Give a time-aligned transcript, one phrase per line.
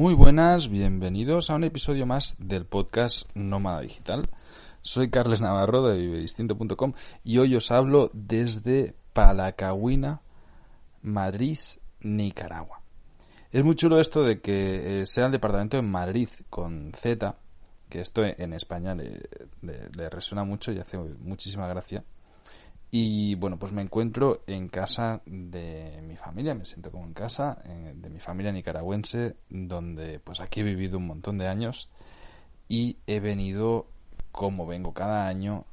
[0.00, 4.22] Muy buenas, bienvenidos a un episodio más del podcast Nómada Digital.
[4.80, 10.22] Soy Carles Navarro de vivedistinto.com y hoy os hablo desde Palacahuina,
[11.02, 11.58] Madrid,
[12.00, 12.80] Nicaragua.
[13.52, 17.36] Es muy chulo esto de que eh, sea el departamento de Madrid con Z,
[17.90, 19.20] que esto en España le,
[19.60, 22.04] le resuena mucho y hace muchísima gracia.
[22.92, 27.62] Y bueno, pues me encuentro en casa de mi familia, me siento como en casa,
[27.64, 31.88] eh, de mi familia nicaragüense, donde pues aquí he vivido un montón de años
[32.68, 33.86] y he venido
[34.32, 35.66] como vengo cada año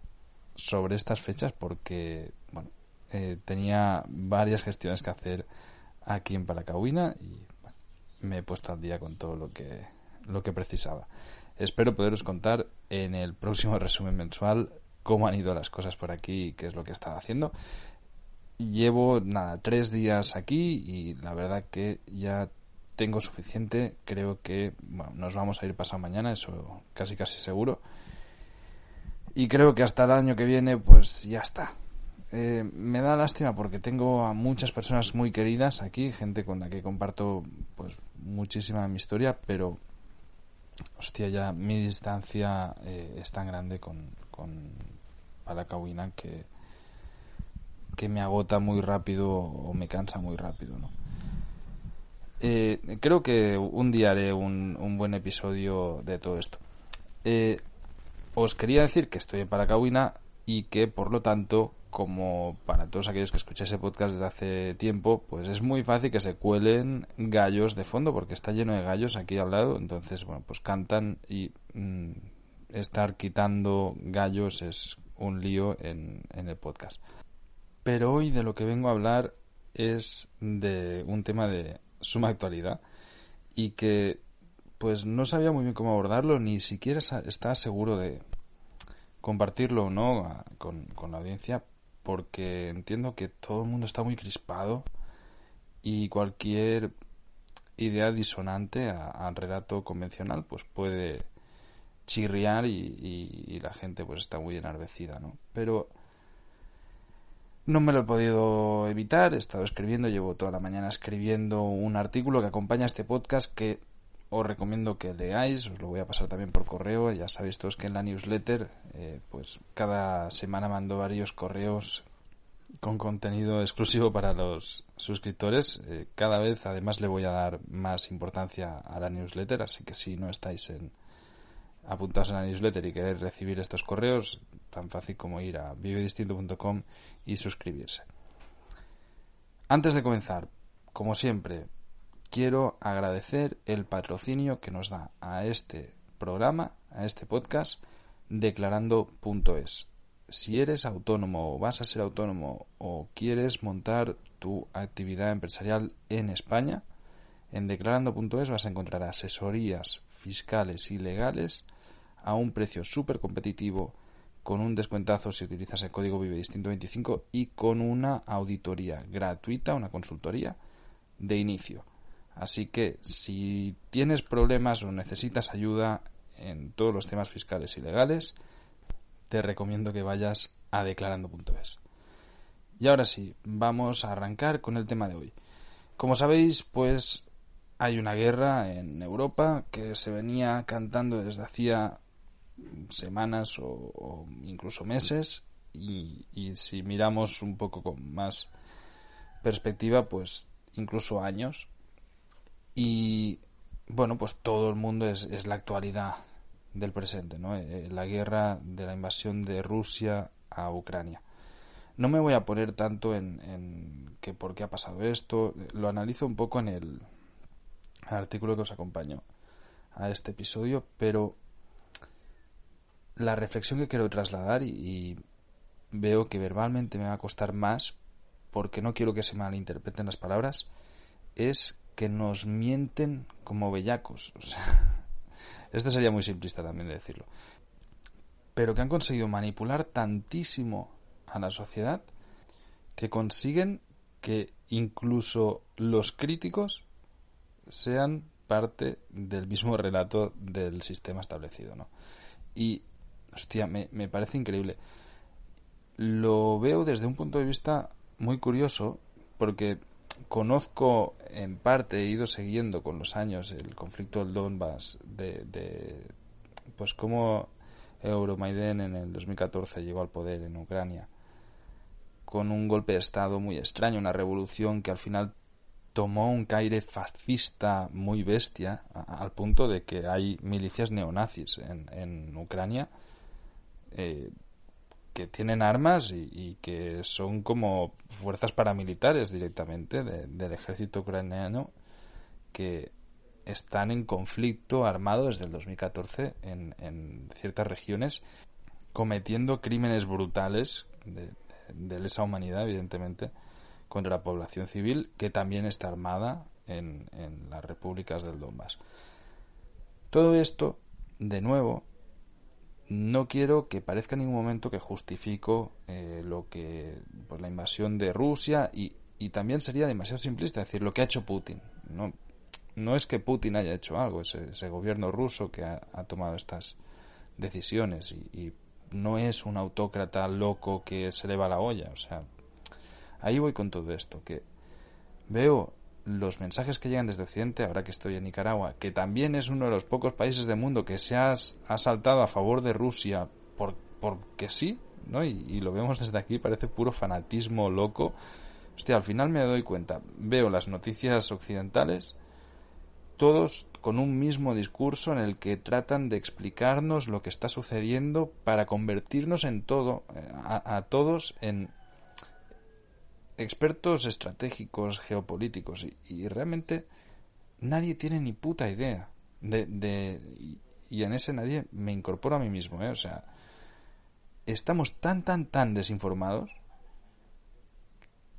[0.56, 2.70] sobre estas fechas porque, bueno,
[3.12, 5.46] eh, tenía varias gestiones que hacer
[6.06, 7.46] aquí en Palacahuina y
[8.26, 9.86] me he puesto al día con todo lo que,
[10.28, 11.08] lo que precisaba.
[11.58, 14.72] Espero poderos contar en el próximo resumen mensual
[15.08, 17.54] cómo han ido las cosas por aquí y qué es lo que he estado haciendo.
[18.58, 22.50] Llevo, nada, tres días aquí y la verdad que ya
[22.98, 23.96] tengo suficiente.
[24.04, 27.80] Creo que bueno, nos vamos a ir pasado mañana, eso casi casi seguro.
[29.34, 31.74] Y creo que hasta el año que viene, pues ya está.
[32.34, 36.70] Eh, me da lástima porque tengo a muchas personas muy queridas aquí, gente con la
[36.70, 37.44] que comparto
[37.78, 39.78] pues muchísima mi historia, pero
[41.00, 44.10] hostia, ya mi distancia eh, es tan grande con,
[45.54, 46.46] la cabina que,
[47.96, 50.90] que me agota muy rápido o me cansa muy rápido, ¿no?
[52.40, 56.60] Eh, creo que un día haré un, un buen episodio de todo esto.
[57.24, 57.60] Eh,
[58.36, 60.14] os quería decir que estoy en Paracahuina
[60.46, 64.74] y que por lo tanto, como para todos aquellos que escucháis ese podcast desde hace
[64.76, 68.84] tiempo, pues es muy fácil que se cuelen gallos de fondo porque está lleno de
[68.84, 72.12] gallos aquí al lado, entonces bueno, pues cantan y mm,
[72.70, 77.02] estar quitando gallos es un lío en, el podcast.
[77.84, 79.34] Pero hoy de lo que vengo a hablar
[79.74, 82.82] es de un tema de suma actualidad
[83.56, 84.20] y que
[84.78, 88.22] pues no sabía muy bien cómo abordarlo, ni siquiera estaba seguro de
[89.22, 91.64] compartirlo o no con, la audiencia,
[92.04, 94.84] porque entiendo que todo el mundo está muy crispado
[95.82, 96.92] y cualquier
[97.76, 101.22] idea disonante al relato convencional pues puede
[102.08, 105.38] chirriar y, la gente pues está muy enardecida, ¿no?
[105.54, 105.90] Pero
[107.66, 111.98] no me lo he podido evitar, he estado escribiendo, llevo toda la mañana escribiendo un
[111.98, 113.80] artículo que acompaña este podcast que
[114.30, 117.76] os recomiendo que leáis, os lo voy a pasar también por correo, ya sabéis todos
[117.76, 122.04] que en la newsletter eh, pues cada semana mando varios correos
[122.80, 125.82] con contenido exclusivo para los suscriptores.
[125.88, 129.94] Eh, cada vez además le voy a dar más importancia a la newsletter, así que
[129.94, 130.92] si no estáis en,
[131.88, 136.84] apuntados en la newsletter y queréis recibir estos correos, tan fácil como ir a vivedistinto.com
[137.26, 138.04] y suscribirse.
[139.70, 140.50] Antes de comenzar,
[140.94, 141.68] como siempre,
[142.30, 147.82] quiero agradecer el patrocinio que nos da a este programa, a este podcast,
[148.30, 149.88] declarando.es.
[150.28, 156.30] Si eres autónomo o vas a ser autónomo o quieres montar tu actividad empresarial en
[156.30, 156.84] España,
[157.54, 161.64] en declarando.es vas a encontrar asesorías fiscales y legales
[162.28, 163.94] a un precio súper competitivo,
[164.44, 169.74] con un descuentazo si utilizas el código Vive Distinto 25 y con una auditoría gratuita,
[169.74, 170.58] una consultoría
[171.20, 171.86] de inicio.
[172.36, 176.02] Así que si tienes problemas o necesitas ayuda
[176.36, 178.36] en todos los temas fiscales y legales,
[179.30, 181.80] te recomiendo que vayas a declarando.es.
[182.78, 185.34] Y ahora sí, vamos a arrancar con el tema de hoy.
[185.96, 187.24] Como sabéis, pues
[187.78, 192.02] hay una guerra en Europa que se venía cantando desde hacía
[192.90, 195.44] semanas o, incluso meses.
[195.74, 196.26] Y,
[196.56, 198.50] si miramos un poco con más
[199.44, 201.68] perspectiva pues incluso años.
[202.76, 203.40] Y
[203.88, 206.16] bueno pues todo el mundo es, es la actualidad
[206.74, 211.22] del presente no eh, la guerra de la invasión de Rusia a Ucrania.
[211.98, 215.56] No me voy a poner tanto en, en que por qué ha pasado esto.
[215.74, 217.02] Lo analizo un poco en el
[218.06, 219.24] artículo que os acompaño
[219.96, 221.36] a este episodio pero
[223.18, 225.18] la reflexión que quiero trasladar y,
[225.90, 227.96] veo que verbalmente me va a costar más
[228.52, 230.68] porque no quiero que se malinterpreten las palabras
[231.36, 234.34] es que nos mienten como bellacos.
[234.38, 235.06] O sea,
[235.72, 237.26] este sería muy simplista también de decirlo.
[238.54, 240.92] Pero que han conseguido manipular tantísimo
[241.26, 242.02] a la sociedad
[242.96, 243.82] que consiguen
[244.20, 246.84] que incluso los críticos
[247.68, 251.88] sean parte del mismo relato del sistema establecido, ¿no?
[252.56, 252.82] Y
[253.38, 254.76] hostia, me, me parece increíble.
[255.98, 259.00] Lo veo desde un punto de vista muy curioso,
[259.38, 259.78] porque
[260.28, 266.04] conozco en parte, he ido siguiendo con los años el conflicto del Donbass, de, de
[266.76, 267.50] pues cómo
[268.02, 271.08] Euromaidan en el 2014 llegó al poder en Ucrania
[272.26, 275.34] con un golpe de Estado muy extraño, una revolución que al final
[275.94, 282.36] tomó un caire fascista muy bestia, al punto de que hay milicias neonazis en, en
[282.36, 282.90] Ucrania
[283.92, 284.30] eh,
[285.14, 291.72] que tienen armas y, que son como fuerzas paramilitares directamente del ejército ucraniano
[292.52, 292.92] que
[293.46, 298.22] están en conflicto armado desde el 2014 en, en ciertas regiones
[298.94, 303.32] cometiendo crímenes brutales de, lesa humanidad, evidentemente,
[303.88, 308.80] contra la población civil que también está armada en, en las repúblicas del Donbass.
[310.10, 310.78] Todo esto,
[311.20, 311.84] de nuevo,
[312.90, 316.96] no quiero que parezca en ningún momento que justifico eh, lo que
[317.28, 321.06] pues la invasión de Rusia y, y, también sería demasiado simplista decir lo que ha
[321.06, 322.14] hecho Putin no
[322.76, 326.76] no es que Putin haya hecho algo ese, ese gobierno ruso que ha, tomado estas
[327.38, 328.54] decisiones y, y,
[328.92, 331.90] no es un autócrata loco que se le va la olla.
[331.92, 332.24] O sea,
[333.22, 334.44] ahí voy con todo esto, que
[335.30, 335.74] veo
[336.08, 339.66] los mensajes que llegan desde Occidente, ahora que estoy en Nicaragua, que también es uno
[339.66, 343.28] de los pocos países del mundo que se ha, saltado a favor de Rusia
[343.58, 345.24] por, porque sí, ¿no?
[345.24, 348.14] Y, lo vemos desde aquí, parece puro fanatismo loco.
[348.76, 352.16] Hostia, al final me doy cuenta, veo las noticias occidentales
[353.18, 358.32] todos con un mismo discurso en el que tratan de explicarnos lo que está sucediendo
[358.44, 361.70] para convertirnos en todo, eh, a, todos en
[363.38, 366.88] expertos estratégicos, geopolíticos, y, realmente
[367.60, 369.10] nadie tiene ni puta idea
[369.42, 370.20] de, de
[370.90, 372.90] y, en ese nadie me incorporo a mí mismo, ¿eh?
[372.90, 373.24] o sea,
[374.46, 376.52] estamos tan, tan, tan desinformados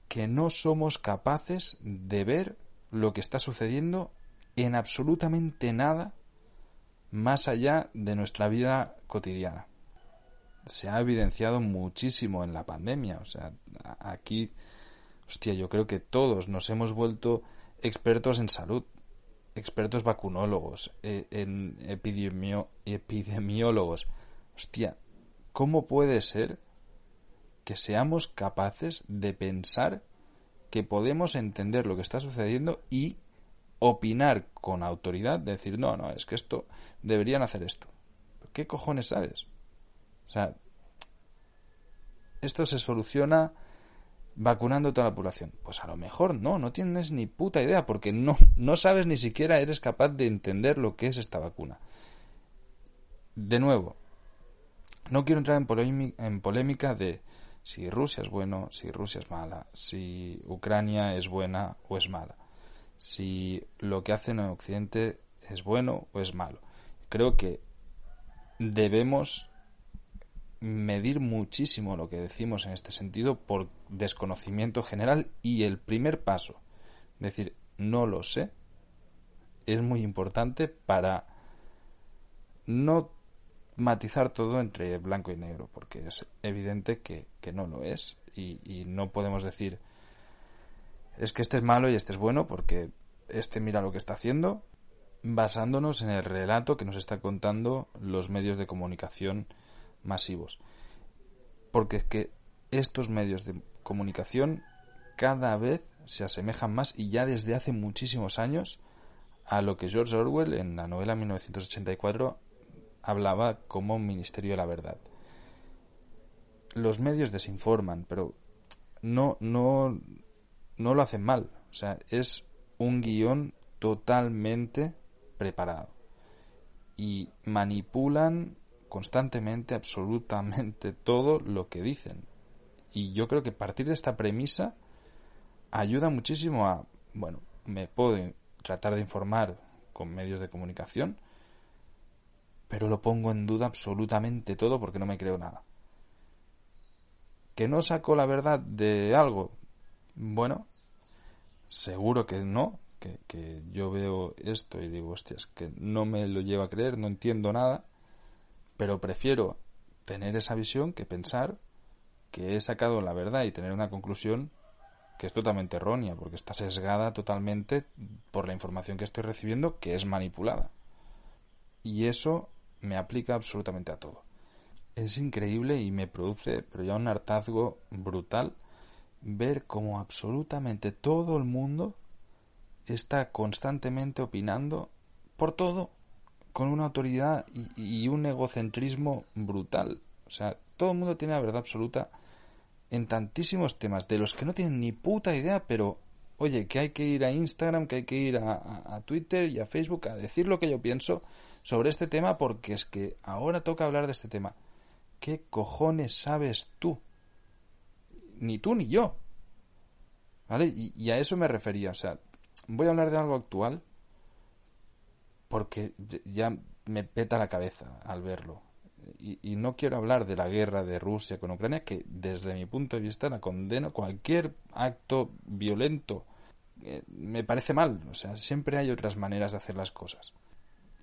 [0.09, 2.57] que no somos capaces de ver
[2.91, 4.11] lo que está sucediendo
[4.57, 6.15] en absolutamente nada
[7.11, 9.67] más allá de nuestra vida cotidiana.
[10.67, 13.19] Se ha evidenciado muchísimo en la pandemia.
[13.19, 13.53] O sea,
[13.99, 14.53] aquí,
[15.29, 17.43] hostia, yo creo que todos nos hemos vuelto
[17.83, 18.85] expertos en salud,
[19.55, 21.77] expertos vacunólogos, eh, en
[22.85, 24.07] epidemiólogos.
[24.57, 24.97] Hostia,
[25.53, 26.59] ¿cómo puede ser
[27.65, 30.03] que seamos capaces de pensar
[30.71, 33.17] que podemos entender lo que está sucediendo y
[33.79, 36.67] opinar con autoridad, decir, no, no, es que esto,
[37.03, 37.87] deberían hacer esto.
[38.53, 39.47] ¿Qué cojones sabes?
[40.27, 40.55] O sea,
[42.41, 43.53] esto se soluciona
[44.39, 45.53] vacunando toda la población.
[45.63, 49.17] Pues a lo mejor no, no tienes ni puta idea, porque no, no sabes ni
[49.17, 51.79] siquiera eres capaz de entender lo que es esta vacuna.
[53.35, 53.97] De nuevo,
[55.11, 57.21] no quiero entrar en, en polémica de
[57.63, 62.37] si Rusia es bueno, si Rusia es mala, si Ucrania es buena o es mala
[62.99, 66.61] si lo que hacen en Occidente es bueno o es malo.
[67.09, 67.61] Creo que
[68.59, 69.48] debemos
[70.61, 76.61] medir muchísimo lo que decimos en este sentido por desconocimiento general y el primer paso,
[77.19, 78.51] decir, no lo sé,
[79.67, 81.27] es muy importante para
[82.67, 83.11] no
[83.77, 88.85] matizar todo entre blanco y negro, porque es evidente que, no lo es y, y
[88.85, 89.79] no podemos decir
[91.19, 92.91] es que este es malo y este es bueno porque
[93.29, 94.63] este mira lo que está haciendo,
[95.23, 99.47] basándonos en el relato que nos está contando los medios de comunicación
[100.03, 100.59] masivos.
[101.71, 102.31] Porque es que
[102.71, 104.63] estos medios de comunicación
[105.17, 108.79] cada vez se asemejan más y ya desde hace muchísimos años
[109.45, 112.39] a lo que George Orwell en la novela 1984
[113.03, 114.99] hablaba como un ministerio de la verdad.
[116.75, 118.35] Los medios desinforman, pero
[119.01, 119.99] no, no,
[120.77, 121.51] no lo hacen mal.
[121.71, 122.45] O sea, es
[122.77, 124.95] un guion totalmente
[125.39, 125.89] preparado.
[126.97, 132.25] Y manipulan constantemente, absolutamente todo lo que dicen.
[132.93, 134.75] Y yo creo que partir de esta premisa
[135.71, 139.59] ayuda muchísimo a, bueno, me puedo tratar de informar
[139.93, 141.19] con medios de comunicación,
[142.69, 145.63] pero lo pongo en duda absolutamente todo porque no me creo nada.
[147.55, 149.51] ¿Que no saco la verdad de algo?
[150.15, 150.67] Bueno,
[151.67, 156.65] seguro que no, que, yo veo esto y digo, hostias, que no me lo lleva
[156.65, 157.85] a creer, no entiendo nada,
[158.79, 159.59] pero prefiero
[160.07, 161.59] tener esa visión que pensar
[162.31, 164.51] que he sacado la verdad y tener una conclusión
[165.19, 167.85] que es totalmente errónea, porque está sesgada totalmente
[168.31, 170.71] por la información que estoy recibiendo, que es manipulada.
[171.83, 172.49] Y eso
[172.81, 174.23] me aplica absolutamente a todo.
[174.95, 178.55] Es increíble y me produce, pero ya un hartazgo brutal
[179.21, 181.97] ver cómo absolutamente todo el mundo
[182.87, 184.89] está constantemente opinando
[185.37, 185.91] por todo
[186.59, 187.47] con una autoridad
[187.77, 190.01] y, un egocentrismo brutal.
[190.27, 192.11] O sea, todo el mundo tiene la verdad absoluta
[192.91, 196.01] en tantísimos temas de los que no tienen ni puta idea, pero
[196.37, 199.67] oye, que hay que ir a Instagram, que hay que ir a, Twitter y a
[199.67, 201.23] Facebook a decir lo que yo pienso
[201.63, 204.57] sobre este tema porque es que ahora toca hablar de este tema.
[205.21, 206.99] ¿Qué cojones sabes tú?
[208.41, 209.15] Ni tú ni yo.
[210.49, 210.67] ¿Vale?
[210.75, 211.93] Y a eso me refería.
[211.93, 212.19] O sea,
[212.67, 213.81] voy a hablar de algo actual
[215.49, 215.93] porque
[216.25, 218.63] ya me peta la cabeza al verlo
[219.19, 222.97] y, no quiero hablar de la guerra de Rusia con Ucrania, que desde mi punto
[222.97, 223.93] de vista la condeno.
[223.93, 226.25] Cualquier acto violento
[226.83, 228.01] eh, me parece mal.
[228.11, 230.33] O sea, siempre hay otras maneras de hacer las cosas.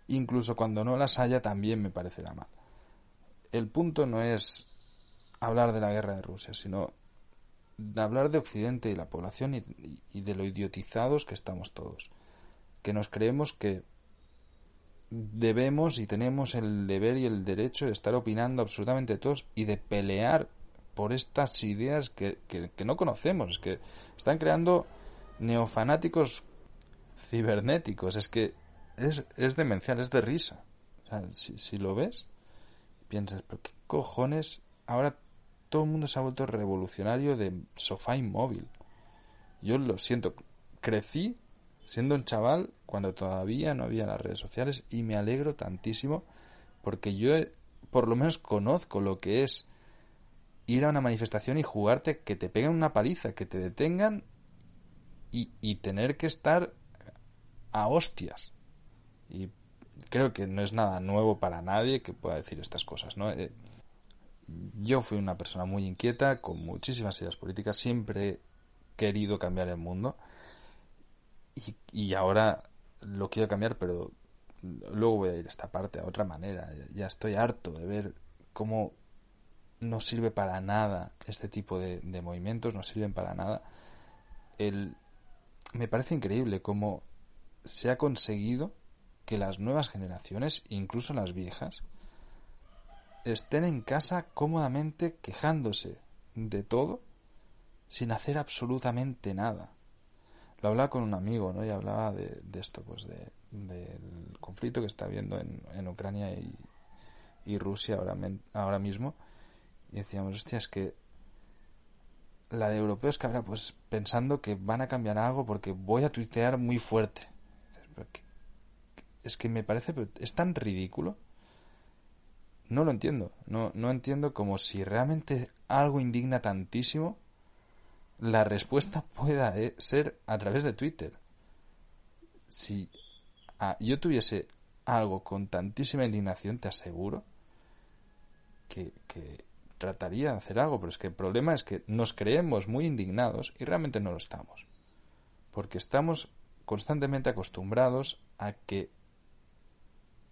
[0.07, 2.47] Incluso cuando no las haya, también me parecerá mal.
[3.51, 4.67] El punto no es
[5.39, 6.93] hablar de la guerra de Rusia, sino
[7.77, 12.11] de hablar de Occidente y la población y de lo idiotizados que estamos todos.
[12.81, 13.83] Que nos creemos que
[15.09, 19.77] debemos y tenemos el deber y el derecho de estar opinando absolutamente todos y de
[19.77, 20.49] pelear
[20.93, 23.79] por estas ideas que, que, no conocemos, que
[24.17, 24.87] están creando
[25.39, 26.43] neofanáticos
[27.29, 28.15] cibernéticos.
[28.15, 28.53] Es que
[28.97, 30.63] es, es demencial, es de risa.
[31.31, 32.27] si, si lo ves,
[33.09, 34.61] piensas, ¿pero qué cojones?
[34.87, 35.17] Ahora
[35.69, 38.67] todo el mundo se ha vuelto revolucionario de sofá inmóvil.
[39.61, 40.33] Yo lo siento,
[40.79, 41.35] crecí
[41.85, 46.25] siendo un chaval cuando todavía no había las redes sociales y me alegro tantísimo
[46.81, 47.33] porque yo
[47.91, 49.67] por lo menos conozco lo que es
[50.65, 54.23] ir a una manifestación y jugarte que te peguen una paliza, que te detengan
[55.31, 56.73] y, y tener que estar
[57.71, 58.51] a hostias.
[59.29, 59.49] Y
[60.09, 63.31] creo que no es nada nuevo para nadie que pueda decir estas cosas, ¿no?
[63.31, 63.51] Eh,
[64.81, 68.39] yo fui una persona muy inquieta, con muchísimas ideas políticas, siempre he
[68.95, 70.17] querido cambiar el mundo
[71.91, 72.63] y, ahora
[73.01, 74.11] lo quiero cambiar, pero
[74.61, 76.69] luego voy a ir a esta parte a otra manera.
[76.93, 78.15] Ya estoy harto de ver
[78.53, 78.93] cómo
[79.79, 83.61] no sirve para nada este tipo de, movimientos, no sirven para nada.
[84.57, 84.95] El,
[85.73, 87.03] me parece increíble cómo
[87.63, 88.73] se ha conseguido
[89.25, 91.83] que las nuevas generaciones, incluso las viejas,
[93.23, 95.97] estén en casa cómodamente quejándose
[96.35, 97.01] de todo
[97.87, 99.74] sin hacer absolutamente nada
[100.61, 101.65] lo hablaba con un amigo, ¿no?
[101.65, 106.31] Y hablaba de, esto, pues de, del conflicto que está habiendo en, Ucrania
[107.45, 108.17] y, Rusia ahora,
[108.53, 109.15] ahora mismo.
[109.91, 110.95] Y decíamos, hostia, es que
[112.49, 116.11] la de europeos que habla, pues pensando que van a cambiar algo porque voy a
[116.11, 117.27] tuitear muy fuerte.
[119.23, 121.17] Es que me parece, es tan ridículo.
[122.69, 123.31] No lo entiendo.
[123.45, 127.17] No, no entiendo como si realmente algo indigna tantísimo
[128.19, 131.19] la respuesta pueda eh, ser a través de Twitter.
[132.47, 132.89] Si
[133.59, 134.47] ah, yo tuviese
[134.85, 137.23] algo con tantísima indignación, te aseguro
[138.67, 139.45] que, que
[139.77, 143.53] trataría de hacer algo, pero es que el problema es que nos creemos muy indignados
[143.59, 144.67] y realmente no lo estamos.
[145.51, 146.29] Porque estamos
[146.65, 148.91] constantemente acostumbrados a que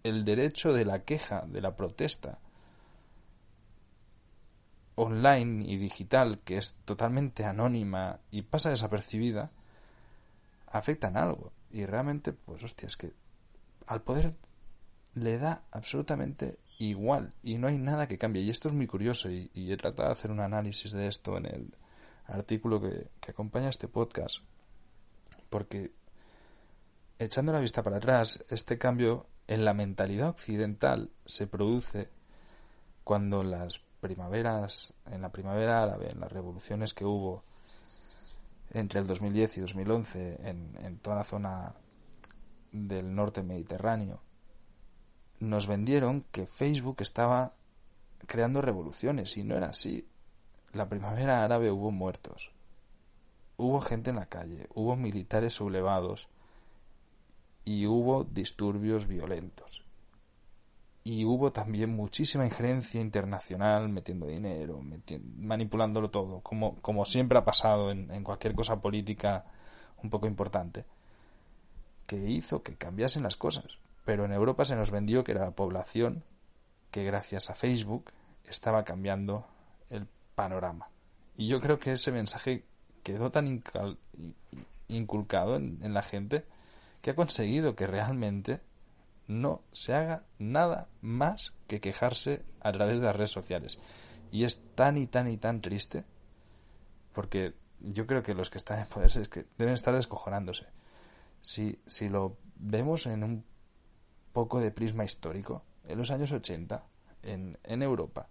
[0.02, 2.38] el derecho de la queja, de la protesta,
[4.96, 9.50] online y digital, que es totalmente anónima y pasa desapercibida,
[10.66, 11.52] afectan algo.
[11.70, 13.12] Y realmente, pues hostia, es que
[13.86, 14.34] al poder
[15.14, 18.42] le da absolutamente igual y no hay nada que cambie.
[18.42, 21.46] Y esto es muy curioso y, he tratado de hacer un análisis de esto en
[21.46, 21.74] el
[22.26, 24.38] artículo que, que acompaña este podcast.
[25.50, 25.92] Porque
[27.18, 32.08] echando la vista para atrás, este cambio en la mentalidad occidental se produce
[33.04, 37.42] cuando las primaveras, en la primavera árabe, en las revoluciones que hubo
[38.70, 41.74] entre el 2010 y 2011 en, en toda la zona
[42.70, 44.20] del norte mediterráneo,
[45.40, 47.54] nos vendieron que Facebook estaba
[48.26, 50.06] creando revoluciones y no era así.
[50.74, 52.52] La primavera árabe hubo muertos,
[53.56, 56.28] hubo gente en la calle, hubo militares sublevados
[57.64, 59.83] y hubo disturbios violentos
[61.06, 64.80] y hubo también muchísima injerencia internacional metiendo dinero,
[65.36, 69.44] manipulándolo todo, como, como siempre ha pasado en, en, cualquier cosa política
[70.02, 70.86] un poco importante,
[72.06, 73.78] que hizo que cambiasen las cosas.
[74.06, 76.24] Pero en Europa se nos vendió que era la población
[76.90, 78.10] que gracias a Facebook
[78.48, 79.46] estaba cambiando
[79.90, 80.88] el panorama.
[81.36, 82.64] Y yo creo que ese mensaje
[83.02, 83.62] quedó tan
[84.88, 86.46] inculcado en la gente
[87.02, 88.60] que ha conseguido que realmente
[89.26, 93.78] no se haga nada más que quejarse a través de las redes sociales.
[94.30, 96.04] Y es tan y tan y tan triste
[97.14, 100.66] porque yo creo que los que están en poder es que deben estar descojonándose.
[101.40, 103.44] Si, si lo vemos en un
[104.32, 106.84] poco de prisma histórico, en los años 80,
[107.22, 108.28] en, en Europa,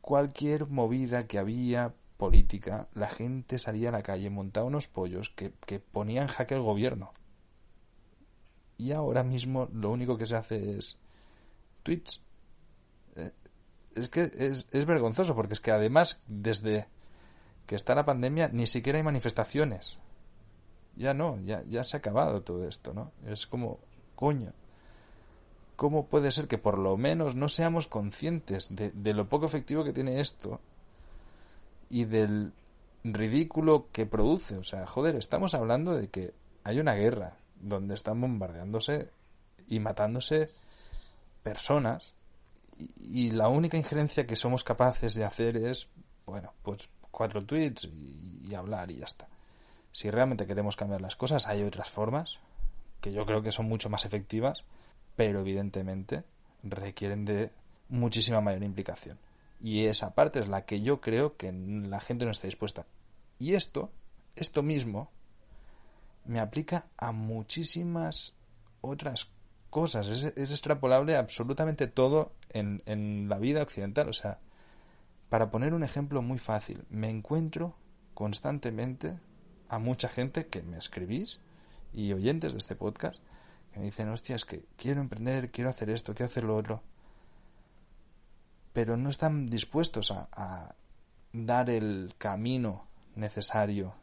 [0.00, 5.52] cualquier movida que había política, la gente salía a la calle, montaba unos pollos que,
[5.66, 7.12] que ponían jaque el gobierno.
[8.80, 10.96] Y ahora mismo lo único que se hace es
[11.82, 12.22] tweets.
[13.14, 13.30] Eh,
[13.94, 16.88] es que es, es vergonzoso, porque es que además, desde
[17.66, 19.98] que está la pandemia, ni siquiera hay manifestaciones.
[20.96, 23.12] Ya no, ya, ya se ha acabado todo esto, ¿no?
[23.26, 23.80] Es como,
[24.14, 24.54] coño,
[25.76, 29.84] ¿cómo puede ser que por lo menos no seamos conscientes de, de lo poco efectivo
[29.84, 30.58] que tiene esto
[31.90, 32.54] y del
[33.04, 34.56] ridículo que produce?
[34.56, 36.32] O sea, joder, estamos hablando de que
[36.64, 39.10] hay una guerra donde están bombardeándose
[39.68, 40.50] y matándose
[41.42, 42.14] personas
[42.98, 45.88] y, la única injerencia que somos capaces de hacer es,
[46.24, 49.28] bueno, pues cuatro tweets y, hablar y ya está.
[49.92, 52.38] Si realmente queremos cambiar las cosas, hay otras formas
[53.00, 54.64] que yo creo que son mucho más efectivas,
[55.16, 56.24] pero evidentemente
[56.62, 57.50] requieren de
[57.88, 59.18] muchísima mayor implicación.
[59.62, 62.86] Y esa parte es la que yo creo que la gente no está dispuesta.
[63.38, 63.90] Y esto,
[64.36, 65.10] esto mismo,
[66.24, 68.34] me aplica a muchísimas
[68.80, 69.30] otras
[69.70, 70.08] cosas.
[70.08, 74.08] Es, extrapolable absolutamente todo en, en la vida occidental.
[74.08, 74.38] O sea,
[75.28, 77.74] para poner un ejemplo muy fácil, me encuentro
[78.14, 79.18] constantemente
[79.68, 81.40] a mucha gente que me escribís
[81.92, 83.18] y oyentes de este podcast
[83.72, 86.82] que me dicen, hostia, es que quiero emprender, quiero hacer esto, quiero hacer lo otro,
[88.72, 90.74] pero no están dispuestos a
[91.32, 93.94] dar el camino necesario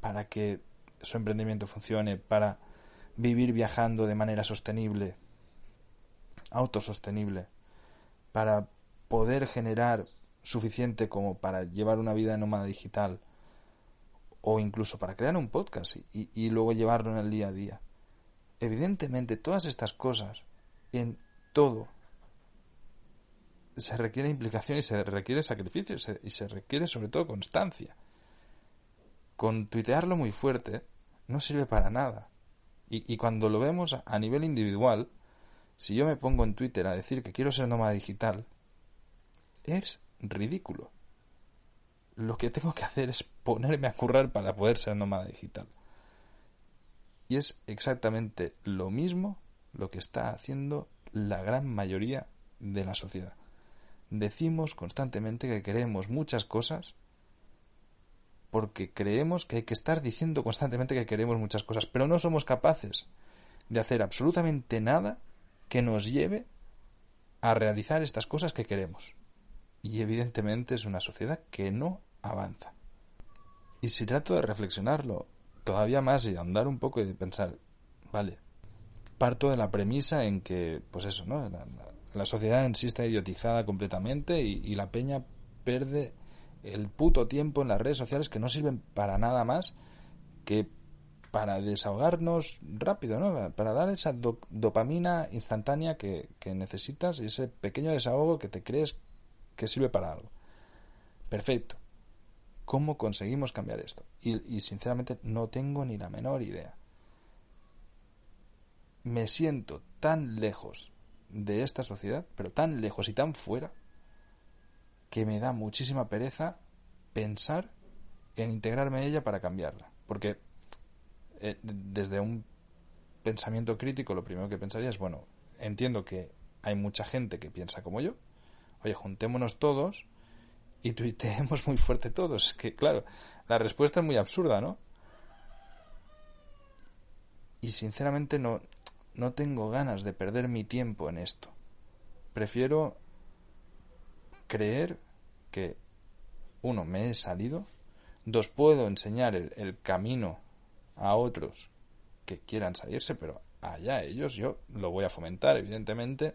[0.00, 0.60] para que
[1.02, 2.58] su emprendimiento funcione, para
[3.16, 5.16] vivir viajando de manera sostenible,
[6.50, 7.46] autosostenible,
[8.32, 8.68] para
[9.08, 10.04] poder generar
[10.42, 13.20] suficiente como para llevar una vida nómada digital
[14.40, 17.80] o incluso para crear un podcast y, luego llevarlo en el día a día.
[18.60, 20.42] Evidentemente, todas estas cosas,
[20.92, 21.18] en
[21.52, 21.88] todo,
[23.76, 27.96] se requiere implicación y se requiere sacrificio y se, requiere sobre todo constancia.
[29.38, 30.82] Con tuitearlo muy fuerte
[31.28, 32.28] no sirve para nada.
[32.90, 35.08] Y, y, cuando lo vemos a nivel individual,
[35.76, 38.46] si yo me pongo en Twitter a decir que quiero ser nómada digital,
[39.62, 40.90] es ridículo.
[42.16, 45.68] Lo que tengo que hacer es ponerme a currar para poder ser nómada digital.
[47.28, 49.38] Y es exactamente lo mismo
[49.72, 52.26] lo que está haciendo la gran mayoría
[52.58, 53.34] de la sociedad.
[54.10, 56.96] Decimos constantemente que queremos muchas cosas
[58.50, 62.44] porque creemos que hay que estar diciendo constantemente que queremos muchas cosas, pero no somos
[62.44, 63.06] capaces
[63.68, 65.18] de hacer absolutamente nada
[65.68, 66.46] que nos lleve
[67.40, 69.14] a realizar estas cosas que queremos
[69.82, 72.72] y evidentemente es una sociedad que no avanza.
[73.80, 75.26] Y si trato de reflexionarlo
[75.64, 77.56] todavía más y andar un poco y de pensar,
[78.12, 78.38] vale,
[79.18, 81.48] parto de la premisa en que, pues eso, ¿no?
[82.14, 85.24] La, sociedad en sí está idiotizada completamente y, y, la peña
[85.62, 86.12] pierde
[86.62, 89.74] el puto tiempo en las redes sociales que no sirven para nada más
[90.44, 90.68] que
[91.30, 93.52] para desahogarnos rápido, ¿no?
[93.52, 98.98] Para dar esa dopamina instantánea que, que necesitas y ese pequeño desahogo que te crees
[99.56, 100.30] que sirve para algo.
[101.28, 101.76] Perfecto.
[102.68, 104.04] ¿Cómo conseguimos cambiar esto?
[104.20, 106.76] Y, sinceramente no tengo ni la menor idea.
[109.04, 110.92] Me siento tan lejos
[111.30, 113.72] de esta sociedad, pero tan lejos y tan fuera,
[115.10, 116.58] que me da muchísima pereza
[117.12, 117.70] pensar
[118.36, 119.90] en integrarme a ella para cambiarla.
[120.06, 120.38] Porque
[121.40, 122.44] eh, desde un
[123.22, 125.26] pensamiento crítico lo primero que pensaría es, bueno,
[125.58, 126.30] entiendo que
[126.62, 128.14] hay mucha gente que piensa como yo,
[128.84, 130.06] oye, juntémonos todos
[130.82, 132.54] y tuiteemos muy fuerte todos.
[132.54, 133.04] Que claro,
[133.48, 134.78] la respuesta es muy absurda, ¿no?
[137.60, 138.60] Y sinceramente no,
[139.14, 141.50] no tengo ganas de perder mi tiempo en esto.
[142.32, 142.96] Prefiero
[144.48, 144.98] creer
[145.52, 145.76] que,
[146.62, 147.66] uno, me he salido,
[148.24, 150.40] dos, puedo enseñar el, camino
[150.96, 151.70] a otros
[152.26, 156.34] que quieran salirse, pero allá ellos, yo lo voy a fomentar, evidentemente,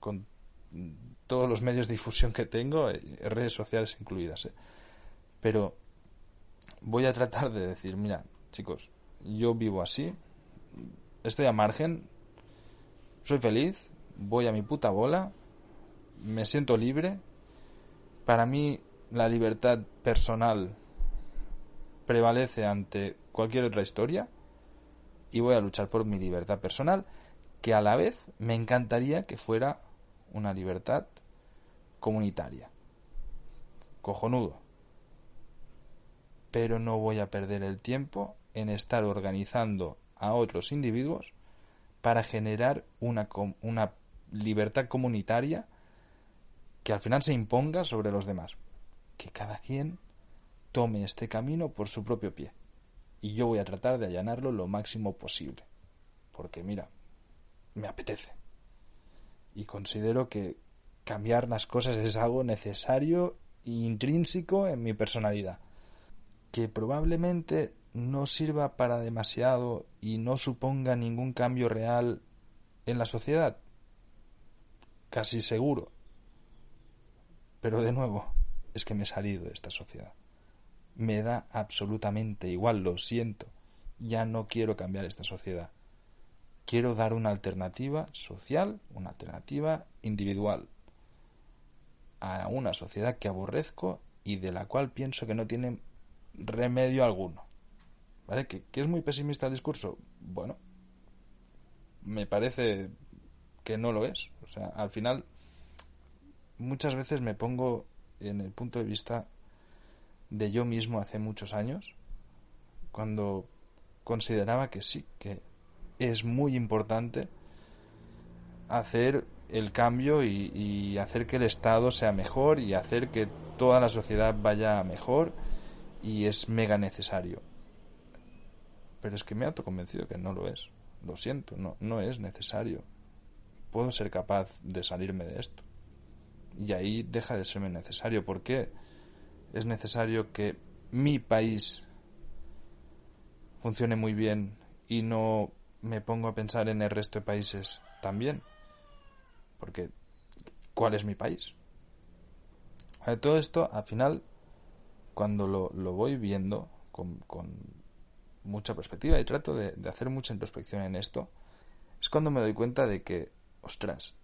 [0.00, 0.26] con
[1.28, 4.46] todos los medios de difusión que tengo, eh, redes sociales incluidas.
[4.46, 4.52] Eh.
[5.40, 5.76] Pero
[6.80, 8.90] voy a tratar de decir, mira, chicos,
[9.24, 10.12] yo vivo así,
[11.22, 12.08] estoy a margen,
[13.22, 13.76] soy feliz,
[14.16, 15.32] voy a mi puta bola,
[16.22, 17.18] me siento libre.
[18.24, 18.80] Para mí
[19.10, 20.76] la libertad personal
[22.06, 24.28] prevalece ante cualquier otra historia
[25.30, 27.06] y voy a luchar por mi libertad personal,
[27.60, 29.80] que a la vez me encantaría que fuera
[30.32, 31.06] una libertad
[32.00, 32.70] comunitaria.
[34.00, 34.60] Cojonudo.
[36.50, 41.32] pero no voy a perder el tiempo en estar organizando a otros individuos
[42.00, 43.28] para generar una,
[43.60, 43.92] una
[44.32, 45.68] libertad comunitaria
[46.82, 48.52] que al final se imponga sobre los demás.
[49.16, 49.98] Que cada quien
[50.72, 52.52] tome este camino por su propio pie.
[53.20, 55.64] Y yo voy a tratar de allanarlo lo máximo posible.
[56.32, 56.88] Porque mira,
[57.74, 58.32] me apetece.
[59.54, 60.56] Y considero que
[61.04, 65.58] cambiar las cosas es algo necesario e intrínseco en mi personalidad.
[66.50, 72.22] Que probablemente no sirva para demasiado y no suponga ningún cambio real
[72.86, 73.58] en la sociedad.
[75.10, 75.90] Casi seguro.
[77.60, 78.32] Pero de nuevo,
[78.74, 80.12] es que me he salido de esta sociedad.
[80.94, 83.46] Me da absolutamente igual, lo siento.
[83.98, 85.70] Ya no quiero cambiar esta sociedad.
[86.64, 90.68] Quiero dar una alternativa social, una alternativa individual
[92.20, 95.78] a una sociedad que aborrezco y de la cual pienso que no tiene
[96.34, 97.44] remedio alguno.
[98.26, 98.46] ¿Vale?
[98.46, 99.98] ¿Que, es muy pesimista el discurso?
[100.20, 100.56] Bueno,
[102.02, 102.90] me parece
[103.64, 104.30] que no lo es.
[104.42, 105.24] O sea, al final,
[106.60, 107.86] muchas veces me pongo
[108.20, 109.26] en el punto de vista
[110.28, 111.94] de yo mismo hace muchos años,
[112.92, 113.46] cuando
[114.04, 115.40] consideraba que sí, que
[115.98, 117.28] es muy importante
[118.68, 123.26] hacer el cambio y, hacer que el Estado sea mejor y hacer que
[123.58, 125.32] toda la sociedad vaya mejor
[126.02, 127.42] y es mega necesario.
[129.00, 130.68] Pero es que me he autoconvencido que no lo es.
[131.04, 132.84] Lo siento, no, no es necesario.
[133.70, 135.62] Puedo ser capaz de salirme de esto.
[136.58, 138.24] Y ahí deja de serme necesario.
[138.24, 138.70] ¿Por qué
[139.52, 140.56] es necesario que
[140.90, 141.82] mi país
[143.62, 144.56] funcione muy bien
[144.88, 148.42] y no me pongo a pensar en el resto de países también?
[149.58, 149.90] Porque,
[150.74, 151.54] ¿cuál es mi país?
[153.06, 154.22] De todo esto, al final,
[155.14, 157.80] cuando lo, lo voy viendo con, con
[158.44, 161.30] mucha perspectiva y trato de, hacer mucha introspección en esto,
[162.00, 164.14] es cuando me doy cuenta de que, ostras,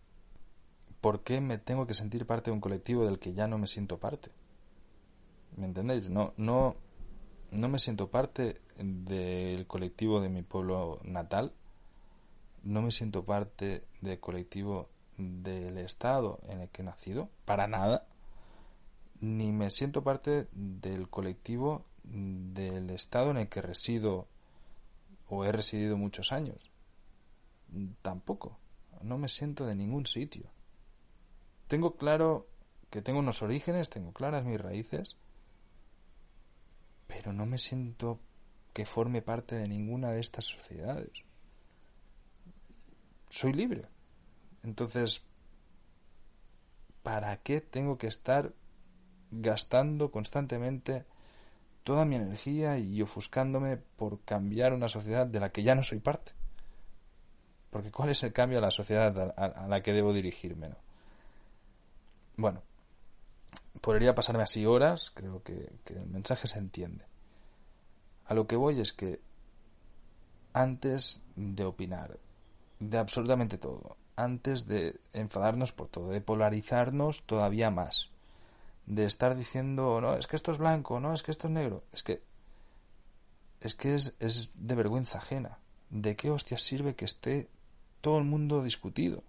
[1.06, 3.68] ¿por qué me tengo que sentir parte de un colectivo del que ya no me
[3.68, 4.32] siento parte?
[5.56, 6.10] ¿Me entendéis?
[6.10, 6.74] No, no,
[7.52, 11.52] no me siento parte del colectivo de mi pueblo natal,
[12.64, 18.08] no me siento parte del colectivo del estado en el que he nacido, para nada,
[19.20, 24.26] ni me siento parte del colectivo del estado en el que resido
[25.28, 26.72] o he residido muchos años.
[28.02, 28.58] Tampoco.
[29.02, 30.50] No me siento de ningún sitio.
[31.68, 32.48] Tengo claro
[32.90, 35.16] que tengo unos orígenes, tengo claras mis raíces,
[37.06, 38.20] pero no me siento
[38.72, 41.24] que forme parte de ninguna de estas sociedades.
[43.28, 43.88] Soy libre.
[44.62, 45.22] Entonces,
[47.02, 48.52] ¿para qué tengo que estar
[49.30, 51.04] gastando constantemente
[51.86, 56.00] toda mi energía y ofuscándome por cambiar una sociedad de la que ya no soy
[56.00, 56.32] parte.
[57.70, 60.70] Porque ¿cuál es el cambio a la sociedad a, la que debo dirigirme?
[60.70, 60.76] ¿no?
[62.36, 62.62] Bueno,
[63.80, 67.04] podría pasarme así horas, creo que, el mensaje se entiende.
[68.26, 69.20] A lo que voy es que
[70.52, 72.18] antes de opinar
[72.80, 78.10] de absolutamente todo, antes de enfadarnos por todo, de polarizarnos todavía más,
[78.86, 81.84] de estar diciendo, no, es que esto es blanco, no, es que esto es negro.
[81.92, 82.22] Es que
[83.60, 85.58] es que es, es de vergüenza ajena.
[85.90, 87.48] ¿De qué hostias sirve que esté
[88.00, 89.22] todo el mundo discutido?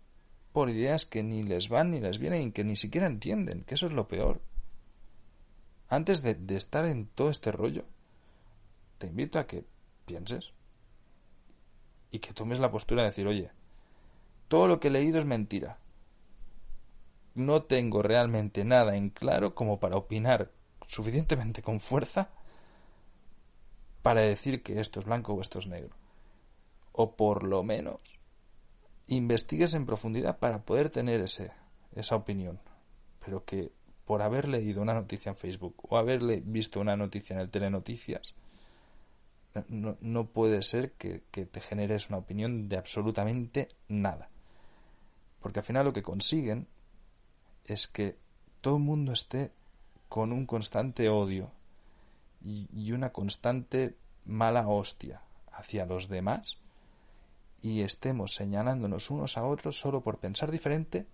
[0.57, 3.75] Por ideas que ni les van ni les vienen y que ni siquiera entienden, que
[3.75, 4.41] eso es lo peor.
[5.87, 7.85] Antes de, estar en todo este rollo,
[8.97, 9.65] te invito a que
[10.07, 10.53] pienses
[12.09, 13.51] y que tomes la postura de decir, oye,
[14.47, 15.77] todo lo que he leído es mentira
[17.35, 20.51] no tengo realmente nada en claro como para opinar
[20.87, 22.31] suficientemente con fuerza
[24.01, 25.95] para decir que esto es blanco o esto es negro.
[26.93, 28.16] O por lo menos
[29.07, 31.51] investigues en profundidad para poder tener ese,
[31.95, 32.59] esa opinión.
[33.23, 33.71] Pero que
[34.05, 38.33] por haber leído una noticia en Facebook o haberle visto una noticia en el Telenoticias,
[39.69, 44.29] no, no puede ser que, que te generes una opinión de absolutamente nada.
[45.41, 46.67] Porque al final lo que consiguen
[47.65, 48.17] es que
[48.61, 49.51] todo el mundo esté
[50.09, 51.51] con un constante odio
[52.43, 56.57] y, una constante mala hostia hacia los demás
[57.61, 61.05] y estemos señalándonos unos a otros solo por pensar diferente,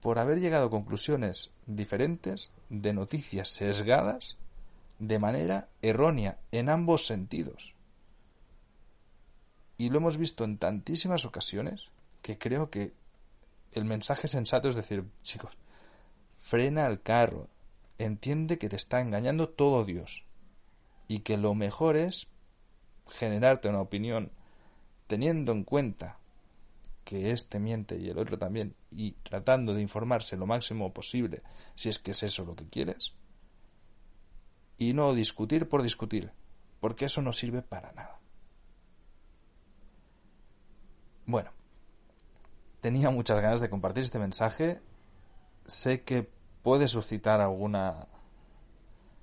[0.00, 4.36] por haber llegado a conclusiones diferentes de noticias sesgadas
[4.98, 7.74] de manera errónea en ambos sentidos.
[9.76, 11.90] Y lo hemos visto en tantísimas ocasiones
[12.22, 12.92] que creo que
[13.72, 15.56] el mensaje sensato es decir, chicos,
[16.36, 17.48] frena el carro,
[17.98, 20.24] entiende que te está engañando todo Dios,
[21.06, 22.28] y que lo mejor es
[23.08, 24.30] generarte una opinión
[25.08, 26.18] teniendo en cuenta
[27.04, 31.42] que este miente y el otro también y tratando de informarse lo máximo posible
[31.74, 33.14] si es que es eso lo que quieres
[34.78, 36.30] y no discutir por discutir
[36.80, 38.18] porque eso no sirve para nada.
[41.26, 41.50] Bueno,
[42.80, 44.80] tenía muchas ganas de compartir este mensaje.
[45.66, 46.30] Sé que
[46.62, 48.06] puede suscitar alguna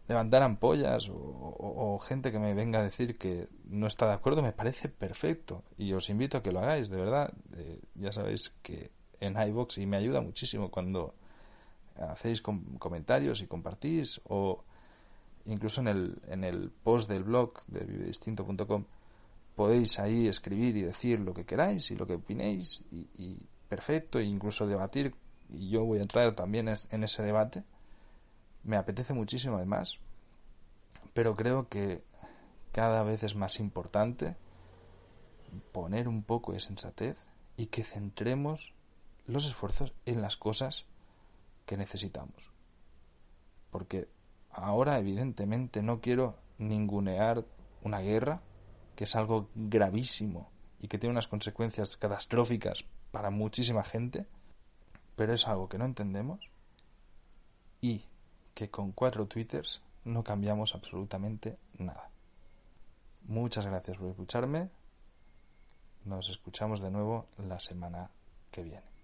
[0.08, 4.52] levantar ampollas o, gente que me venga a decir que no está de acuerdo me
[4.52, 5.64] parece perfecto.
[5.78, 7.34] Y os invito a que lo hagáis de verdad.
[7.58, 11.16] Eh, ya sabéis que en iBox y me ayuda muchísimo cuando
[11.96, 14.64] hacéis comentarios y compartís o
[15.46, 18.86] incluso en el, en el post del blog de vivedistinto.com
[19.56, 23.40] podéis ahí escribir y decir lo que queráis y lo que opinéis y, y
[23.70, 25.16] perfecto e incluso debatir.
[25.50, 27.64] Y yo voy a entrar también en ese debate
[28.66, 30.00] me apetece muchísimo además,
[31.14, 32.04] pero creo que
[32.72, 34.36] cada vez es más importante
[35.72, 37.18] poner un poco de sensatez
[37.56, 38.74] y que centremos
[39.28, 40.86] los esfuerzos en las cosas
[41.66, 42.52] que necesitamos.
[43.72, 44.10] Porque
[44.50, 47.46] ahora evidentemente no quiero ningunear
[47.84, 48.42] una guerra,
[48.96, 50.50] que es algo gravísimo
[50.80, 54.26] y que tiene unas consecuencias catastróficas para muchísima gente,
[55.16, 56.50] pero es algo que no entendemos
[57.80, 58.06] y
[58.56, 62.10] que con cuatro twitters no cambiamos absolutamente nada.
[63.24, 64.70] Muchas gracias por escucharme.
[66.06, 68.10] Nos escuchamos de nuevo la semana
[68.52, 68.95] que viene.